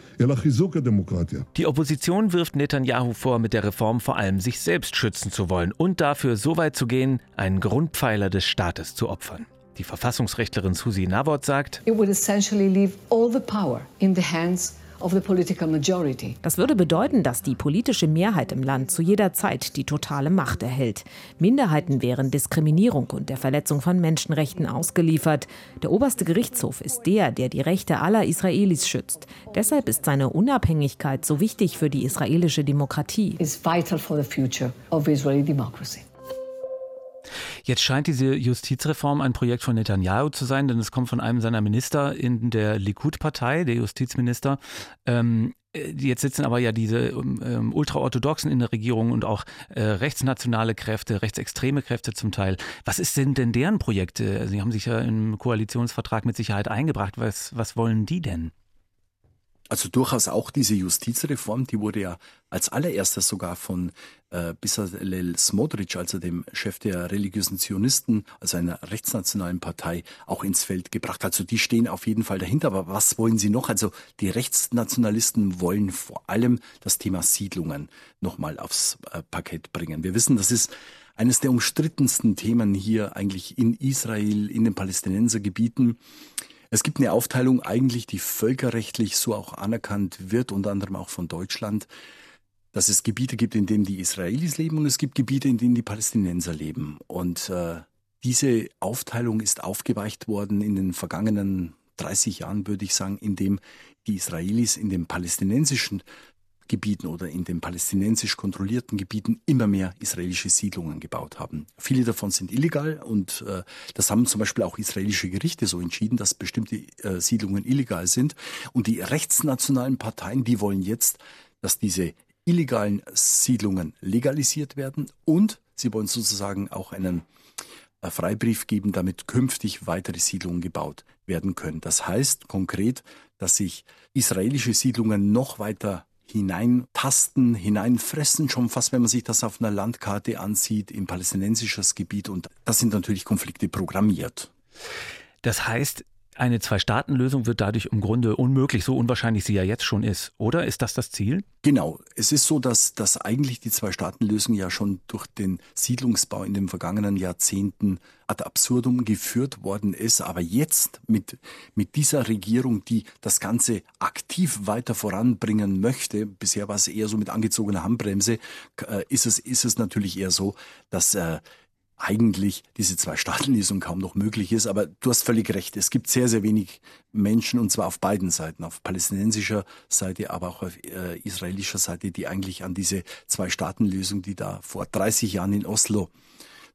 Die 1.58 1.68
Opposition 1.68 2.32
wirft 2.32 2.56
Netanyahu 2.56 3.12
vor, 3.12 3.40
mit 3.40 3.52
der 3.52 3.66
Reform 3.66 4.00
vor 4.00 4.16
allem 4.16 4.40
sich 4.40 4.62
selbst 4.62 4.96
schützen 4.96 5.34
zu 5.34 5.50
wollen 5.50 5.74
und 5.76 6.00
dafür 6.00 6.38
so 6.38 6.56
weit 6.56 6.77
zu 6.78 6.88
gehen, 6.88 7.22
einen 7.36 7.60
Grundpfeiler 7.60 8.30
des 8.30 8.46
Staates 8.46 8.96
zu 8.96 9.10
opfern. 9.10 9.46
Die 9.78 9.84
Verfassungsrechtlerin 9.84 10.74
Susi 10.74 11.08
Nawot 11.08 11.46
sagt, 11.46 11.82
It 11.86 11.98
would 11.98 12.10
essentially 12.10 12.68
leave 12.68 12.94
all 13.10 13.32
the 13.32 13.40
power 13.40 13.82
in 14.00 14.16
the 14.16 14.24
hands 14.24 14.76
das 15.00 16.58
würde 16.58 16.76
bedeuten, 16.76 17.24
dass 17.24 17.42
die 17.44 17.56
politische 17.56 18.08
Mehrheit 18.08 18.52
im 18.52 18.64
Land 18.64 18.90
zu 18.90 19.02
jeder 19.02 19.32
Zeit 19.32 19.76
die 19.76 19.84
totale 19.84 20.30
Macht 20.30 20.64
erhält. 20.64 21.04
Minderheiten 21.38 22.02
wären 22.02 22.32
Diskriminierung 22.32 23.08
und 23.12 23.30
der 23.30 23.38
Verletzung 23.38 23.82
von 23.82 24.00
Menschenrechten 24.00 24.66
ausgeliefert. 24.66 25.48
Der 25.84 25.92
oberste 25.92 26.26
Gerichtshof 26.26 26.82
ist 26.82 27.04
der, 27.04 27.32
der 27.32 27.50
die 27.50 27.62
Rechte 27.62 28.00
aller 28.00 28.26
Israelis 28.26 28.88
schützt. 28.88 29.28
Deshalb 29.54 29.88
ist 29.88 30.06
seine 30.06 30.32
Unabhängigkeit 30.32 31.26
so 31.26 31.40
wichtig 31.40 31.78
für 31.78 31.90
die 31.90 32.04
israelische 32.04 32.64
Demokratie. 32.64 33.36
Is 33.38 33.64
vital 33.64 34.00
for 34.00 34.22
the 34.22 34.28
future 34.28 34.74
of 34.90 35.08
Israeli 35.08 35.44
democracy. 35.44 36.07
Jetzt 37.64 37.82
scheint 37.82 38.08
diese 38.08 38.36
Justizreform 38.36 39.22
ein 39.22 39.34
Projekt 39.34 39.64
von 39.64 39.76
Netanyahu 39.76 40.30
zu 40.30 40.46
sein, 40.46 40.68
denn 40.68 40.80
es 40.80 40.92
kommt 40.92 41.10
von 41.10 41.20
einem 41.20 41.42
seiner 41.42 41.62
Minister 41.62 42.16
in 42.16 42.50
der 42.50 42.80
Likud-Partei, 42.80 43.64
der 43.64 43.76
Justizminister. 43.76 44.60
Ähm, 45.06 45.54
Jetzt 45.76 46.22
sitzen 46.22 46.46
aber 46.46 46.60
ja 46.60 46.72
diese 46.72 47.10
ähm, 47.10 47.74
Ultraorthodoxen 47.74 48.50
in 48.50 48.60
der 48.60 48.72
Regierung 48.72 49.12
und 49.12 49.26
auch 49.26 49.44
äh, 49.70 49.82
rechtsnationale 49.82 50.76
Kräfte, 50.76 51.22
rechtsextreme 51.22 51.82
Kräfte 51.82 52.14
zum 52.14 52.32
Teil. 52.32 52.58
Was 52.86 53.00
ist 53.00 53.18
denn 53.18 53.34
denn 53.34 53.52
deren 53.52 53.78
Projekte? 53.78 54.48
Sie 54.48 54.62
haben 54.62 54.72
sich 54.72 54.86
ja 54.86 55.00
im 55.00 55.38
Koalitionsvertrag 55.38 56.26
mit 56.26 56.36
Sicherheit 56.36 56.68
eingebracht. 56.68 57.18
Was, 57.18 57.56
was 57.56 57.76
wollen 57.76 58.06
die 58.06 58.22
denn? 58.22 58.52
Also 59.70 59.90
durchaus 59.90 60.28
auch 60.28 60.52
diese 60.52 60.76
Justizreform, 60.76 61.68
die 61.68 61.80
wurde 61.80 62.00
ja 62.02 62.18
als 62.50 62.70
allererstes 62.70 63.28
sogar 63.28 63.56
von 63.56 63.92
äh, 64.30 64.54
Bezalel 64.60 65.38
Smotrich, 65.38 65.98
also 65.98 66.20
dem 66.20 66.46
Chef 66.54 66.80
der 66.80 67.12
religiösen 67.12 67.58
Zionisten, 67.58 68.26
also 68.40 68.58
einer 68.58 68.80
rechtsnationalen 68.84 69.60
Partei, 69.60 70.04
auch 70.26 70.44
ins 70.44 70.64
Feld 70.64 70.92
gebracht. 70.92 71.24
Also 71.26 71.44
die 71.44 71.60
stehen 71.60 71.88
auf 71.88 72.08
jeden 72.08 72.24
Fall 72.24 72.40
dahinter. 72.40 72.68
Aber 72.68 72.88
was 72.88 73.18
wollen 73.18 73.38
sie 73.38 73.50
noch? 73.50 73.70
Also 73.70 73.92
die 74.20 74.30
Rechtsnationalisten 74.30 75.60
wollen 75.60 75.92
vor 75.92 76.24
allem 76.28 76.60
das 76.82 76.98
Thema 76.98 77.22
Siedlungen 77.22 77.90
nochmal 78.22 78.60
aufs 78.60 78.98
äh, 79.12 79.22
Parkett 79.30 79.74
bringen. 79.74 80.04
Wir 80.04 80.14
wissen, 80.14 80.38
das 80.38 80.52
ist 80.52 80.72
eines 81.16 81.40
der 81.40 81.50
umstrittensten 81.50 82.36
Themen 82.36 82.74
hier 82.74 83.16
eigentlich 83.18 83.58
in 83.58 83.74
Israel, 83.74 84.50
in 84.50 84.64
den 84.64 84.76
Palästinensergebieten. 84.76 85.98
Es 86.70 86.84
gibt 86.84 87.00
eine 87.00 87.12
Aufteilung 87.12 87.62
eigentlich, 87.62 88.08
die 88.08 88.20
völkerrechtlich 88.20 89.18
so 89.18 89.34
auch 89.34 89.54
anerkannt 89.54 90.32
wird, 90.32 90.52
unter 90.52 90.72
anderem 90.72 90.96
auch 90.96 91.10
von 91.10 91.28
Deutschland, 91.28 91.88
dass 92.72 92.90
es 92.90 93.04
Gebiete 93.04 93.38
gibt, 93.38 93.56
in 93.56 93.66
denen 93.66 93.86
die 93.86 94.00
Israelis 94.00 94.58
leben 94.58 94.78
und 94.78 94.86
es 94.86 94.98
gibt 94.98 95.16
Gebiete, 95.16 95.48
in 95.48 95.58
denen 95.58 95.76
die 95.76 95.82
Palästinenser 95.82 96.54
leben. 96.54 97.00
Und 97.08 97.50
äh, 97.50 97.82
diese 98.24 98.68
Aufteilung 98.80 99.40
ist 99.40 99.64
aufgeweicht 99.64 100.28
worden 100.28 100.62
in 100.62 100.76
den 100.76 100.94
vergangenen 100.94 101.74
30 101.98 102.40
Jahren, 102.40 102.68
würde 102.68 102.86
ich 102.86 102.94
sagen, 102.94 103.18
in 103.18 103.36
dem 103.36 103.60
die 104.06 104.16
Israelis 104.16 104.78
in 104.78 104.90
dem 104.90 105.08
palästinensischen 105.08 106.04
Gebieten 106.68 107.08
oder 107.08 107.30
in 107.30 107.44
den 107.44 107.62
palästinensisch 107.62 108.38
kontrollierten 108.38 108.98
Gebieten 108.98 109.42
immer 109.46 109.68
mehr 109.68 109.94
israelische 110.00 110.50
Siedlungen 110.50 111.00
gebaut 111.00 111.40
haben. 111.40 111.68
Viele 111.78 112.04
davon 112.04 112.32
sind 112.32 112.52
illegal 112.52 113.02
und 113.04 113.44
äh, 113.48 113.64
das 113.94 114.12
haben 114.12 114.26
zum 114.26 114.40
Beispiel 114.40 114.64
auch 114.64 114.78
israelische 114.78 115.30
Gerichte 115.30 115.68
so 115.68 115.80
entschieden, 115.80 116.18
dass 116.18 116.34
bestimmte 116.34 116.78
äh, 117.04 117.20
Siedlungen 117.20 117.66
illegal 117.66 118.08
sind. 118.08 118.36
Und 118.74 118.88
die 118.88 119.02
rechtsnationalen 119.02 119.98
Parteien, 119.98 120.44
die 120.44 120.60
wollen 120.60 120.82
jetzt, 120.82 121.20
dass 121.62 121.80
diese 121.80 122.14
illegalen 122.46 123.02
Siedlungen 123.14 123.94
legalisiert 124.00 124.78
werden 124.78 125.12
und 125.26 125.60
sie 125.76 125.92
wollen 125.94 126.08
sozusagen 126.08 126.70
auch 126.72 126.94
einen 126.94 127.24
äh, 128.02 128.10
Freibrief 128.10 128.68
geben, 128.68 128.92
damit 128.92 129.28
künftig 129.28 129.88
weitere 129.88 130.20
Siedlungen 130.20 130.62
gebaut 130.62 131.04
werden 131.26 131.56
können. 131.56 131.82
Das 131.82 132.08
heißt 132.08 132.48
konkret, 132.48 133.04
dass 133.38 133.56
sich 133.58 133.86
israelische 134.14 134.74
Siedlungen 134.74 135.32
noch 135.32 135.60
weiter 135.60 136.06
hineintasten, 136.30 137.56
hineinfressen, 137.56 138.50
schon 138.50 138.70
fast, 138.70 138.92
wenn 138.92 139.02
man 139.02 139.10
sich 139.10 139.24
das 139.24 139.44
auf 139.44 139.62
einer 139.62 139.72
Landkarte 139.72 140.40
ansieht, 140.40 140.92
im 140.92 141.08
palästinensisches 141.08 141.96
Gebiet. 141.96 142.30
Und 142.30 142.50
das 142.66 142.80
sind 142.80 142.94
natürlich 142.94 143.26
Konflikte 143.26 143.70
programmiert. 143.70 144.52
Das 145.42 145.68
heißt, 145.68 146.04
eine 146.40 146.60
Zwei-Staaten-Lösung 146.60 147.46
wird 147.46 147.62
dadurch 147.62 147.88
im 147.92 148.02
Grunde 148.02 148.36
unmöglich, 148.36 148.84
so 148.84 148.96
unwahrscheinlich 148.96 149.44
sie 149.44 149.54
ja 149.54 149.64
jetzt 149.64 149.84
schon 149.84 150.04
ist. 150.04 150.34
Oder 150.38 150.66
ist 150.66 150.82
das 150.82 150.94
das 150.94 151.12
Ziel? 151.12 151.44
Genau. 151.62 152.00
Es 152.16 152.32
ist 152.32 152.46
so, 152.46 152.60
dass, 152.60 152.94
dass 152.94 153.18
eigentlich 153.18 153.60
die 153.60 153.72
Zwei-Staaten-Lösung 153.72 154.56
ja 154.56 154.70
schon 154.70 155.02
durch 155.08 155.28
den 155.28 155.60
Siedlungsbau 155.76 156.44
in 156.44 156.54
den 156.54 156.70
vergangenen 156.70 157.18
Jahrzehnten 157.18 158.00
ad 158.28 158.44
absurdum 158.44 159.06
geführt 159.06 159.64
worden 159.64 159.94
ist. 159.94 160.22
Aber 160.22 160.42
jetzt 160.42 161.02
mit, 161.08 161.38
mit 161.76 161.96
dieser 161.96 162.28
Regierung, 162.28 162.84
die 162.86 163.06
das 163.22 163.40
Ganze 163.40 163.82
aktiv 164.00 164.62
weiter 164.64 164.96
voranbringen 164.96 165.80
möchte, 165.80 166.26
bisher 166.26 166.68
war 166.68 166.76
es 166.76 166.88
eher 166.88 167.08
so 167.08 167.18
mit 167.18 167.30
angezogener 167.30 167.84
Handbremse, 167.84 168.40
äh, 168.88 169.04
ist 169.10 169.26
es, 169.26 169.40
ist 169.40 169.66
es 169.66 169.78
natürlich 169.78 170.18
eher 170.18 170.32
so, 170.32 170.56
dass 170.90 171.16
äh, 171.16 171.40
eigentlich 171.98 172.64
diese 172.78 172.96
Zwei-Staaten-Lösung 172.96 173.80
kaum 173.80 173.98
noch 174.00 174.16
möglich 174.16 174.52
ist. 174.52 174.68
Aber 174.68 174.86
du 174.86 175.10
hast 175.10 175.24
völlig 175.24 175.54
recht. 175.54 175.76
Es 175.78 175.90
gibt 175.90 176.08
sehr, 176.08 176.28
sehr 176.28 176.44
wenig 176.44 176.82
Menschen, 177.12 177.60
und 177.60 177.72
zwar 177.72 177.88
auf 177.88 178.00
beiden 178.00 178.30
Seiten, 178.30 178.64
auf 178.64 178.84
palästinensischer 178.84 179.66
Seite, 179.90 180.30
aber 180.30 180.50
auch 180.50 180.64
auf 180.64 180.78
äh, 180.84 181.18
israelischer 181.20 181.80
Seite, 181.80 182.12
die 182.12 182.28
eigentlich 182.28 182.64
an 182.64 182.74
diese 182.74 183.04
Zwei-Staaten-Lösung, 183.26 184.22
die 184.22 184.36
da 184.36 184.60
vor 184.62 184.86
30 184.86 185.34
Jahren 185.34 185.54
in 185.54 185.66
Oslo 185.66 186.10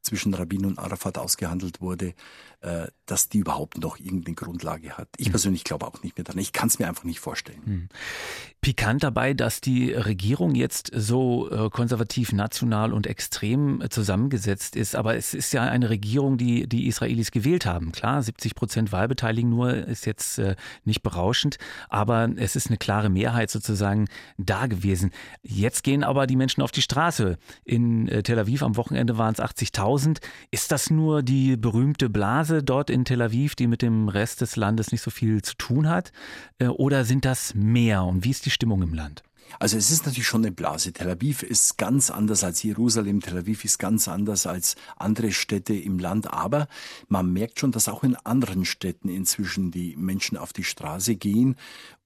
zwischen 0.02 0.34
Rabin 0.34 0.66
und 0.66 0.78
Arafat 0.78 1.16
ausgehandelt 1.16 1.80
wurde, 1.80 2.14
äh, 2.60 2.88
dass 3.06 3.28
die 3.28 3.38
überhaupt 3.38 3.78
noch 3.78 3.98
irgendeine 3.98 4.34
Grundlage 4.34 4.96
hat. 4.96 5.08
Ich 5.16 5.26
hm. 5.26 5.32
persönlich 5.32 5.64
glaube 5.64 5.86
auch 5.86 6.02
nicht 6.02 6.16
mehr 6.16 6.24
daran. 6.24 6.40
Ich 6.40 6.52
kann 6.52 6.68
es 6.68 6.78
mir 6.78 6.88
einfach 6.88 7.04
nicht 7.04 7.20
vorstellen. 7.20 7.62
Hm. 7.64 7.88
Pikant 8.60 9.02
dabei, 9.02 9.34
dass 9.34 9.60
die 9.60 9.92
Regierung 9.92 10.54
jetzt 10.54 10.90
so 10.94 11.50
äh, 11.50 11.70
konservativ, 11.70 12.32
national 12.32 12.92
und 12.92 13.06
extrem 13.06 13.80
äh, 13.80 13.88
zusammengesetzt 13.88 14.76
ist. 14.76 14.96
Aber 14.96 15.16
es 15.16 15.34
ist 15.34 15.52
ja 15.52 15.62
eine 15.62 15.90
Regierung, 15.90 16.36
die 16.36 16.68
die 16.68 16.86
Israelis 16.88 17.30
gewählt 17.30 17.66
haben. 17.66 17.92
Klar, 17.92 18.22
70 18.22 18.54
Prozent 18.54 18.92
Wahlbeteiligung 18.92 19.50
nur 19.50 19.74
ist 19.74 20.06
jetzt 20.06 20.40
nicht 20.84 21.02
berauschend, 21.02 21.58
aber 21.88 22.28
es 22.36 22.56
ist 22.56 22.68
eine 22.68 22.78
klare 22.78 23.10
Mehrheit 23.10 23.50
sozusagen 23.50 24.08
da 24.38 24.66
gewesen. 24.66 25.10
Jetzt 25.42 25.82
gehen 25.82 26.04
aber 26.04 26.26
die 26.26 26.36
Menschen 26.36 26.62
auf 26.62 26.70
die 26.70 26.82
Straße. 26.82 27.38
In 27.64 28.06
Tel 28.06 28.38
Aviv 28.38 28.62
am 28.62 28.76
Wochenende 28.76 29.18
waren 29.18 29.34
es 29.34 29.40
80.000. 29.40 29.91
1000. 29.92 30.20
Ist 30.50 30.72
das 30.72 30.90
nur 30.90 31.22
die 31.22 31.56
berühmte 31.56 32.08
Blase 32.08 32.62
dort 32.62 32.90
in 32.90 33.04
Tel 33.04 33.22
Aviv, 33.22 33.54
die 33.54 33.66
mit 33.66 33.82
dem 33.82 34.08
Rest 34.08 34.40
des 34.40 34.56
Landes 34.56 34.92
nicht 34.92 35.02
so 35.02 35.10
viel 35.10 35.42
zu 35.42 35.54
tun 35.56 35.88
hat? 35.88 36.12
Äh, 36.58 36.68
oder 36.68 37.04
sind 37.04 37.24
das 37.24 37.54
mehr? 37.54 38.04
Und 38.04 38.24
wie 38.24 38.30
ist 38.30 38.46
die 38.46 38.50
Stimmung 38.50 38.82
im 38.82 38.94
Land? 38.94 39.22
Also 39.58 39.76
es 39.76 39.90
ist 39.90 40.06
natürlich 40.06 40.26
schon 40.26 40.44
eine 40.44 40.52
Blase. 40.52 40.92
Tel 40.92 41.10
Aviv 41.10 41.42
ist 41.42 41.78
ganz 41.78 42.10
anders 42.10 42.44
als 42.44 42.62
Jerusalem. 42.62 43.20
Tel 43.20 43.38
Aviv 43.38 43.64
ist 43.64 43.78
ganz 43.78 44.08
anders 44.08 44.46
als 44.46 44.76
andere 44.96 45.32
Städte 45.32 45.74
im 45.74 45.98
Land. 45.98 46.32
Aber 46.32 46.68
man 47.08 47.32
merkt 47.32 47.60
schon, 47.60 47.72
dass 47.72 47.88
auch 47.88 48.02
in 48.02 48.16
anderen 48.16 48.64
Städten 48.64 49.08
inzwischen 49.08 49.70
die 49.70 49.96
Menschen 49.96 50.36
auf 50.36 50.52
die 50.52 50.64
Straße 50.64 51.16
gehen. 51.16 51.56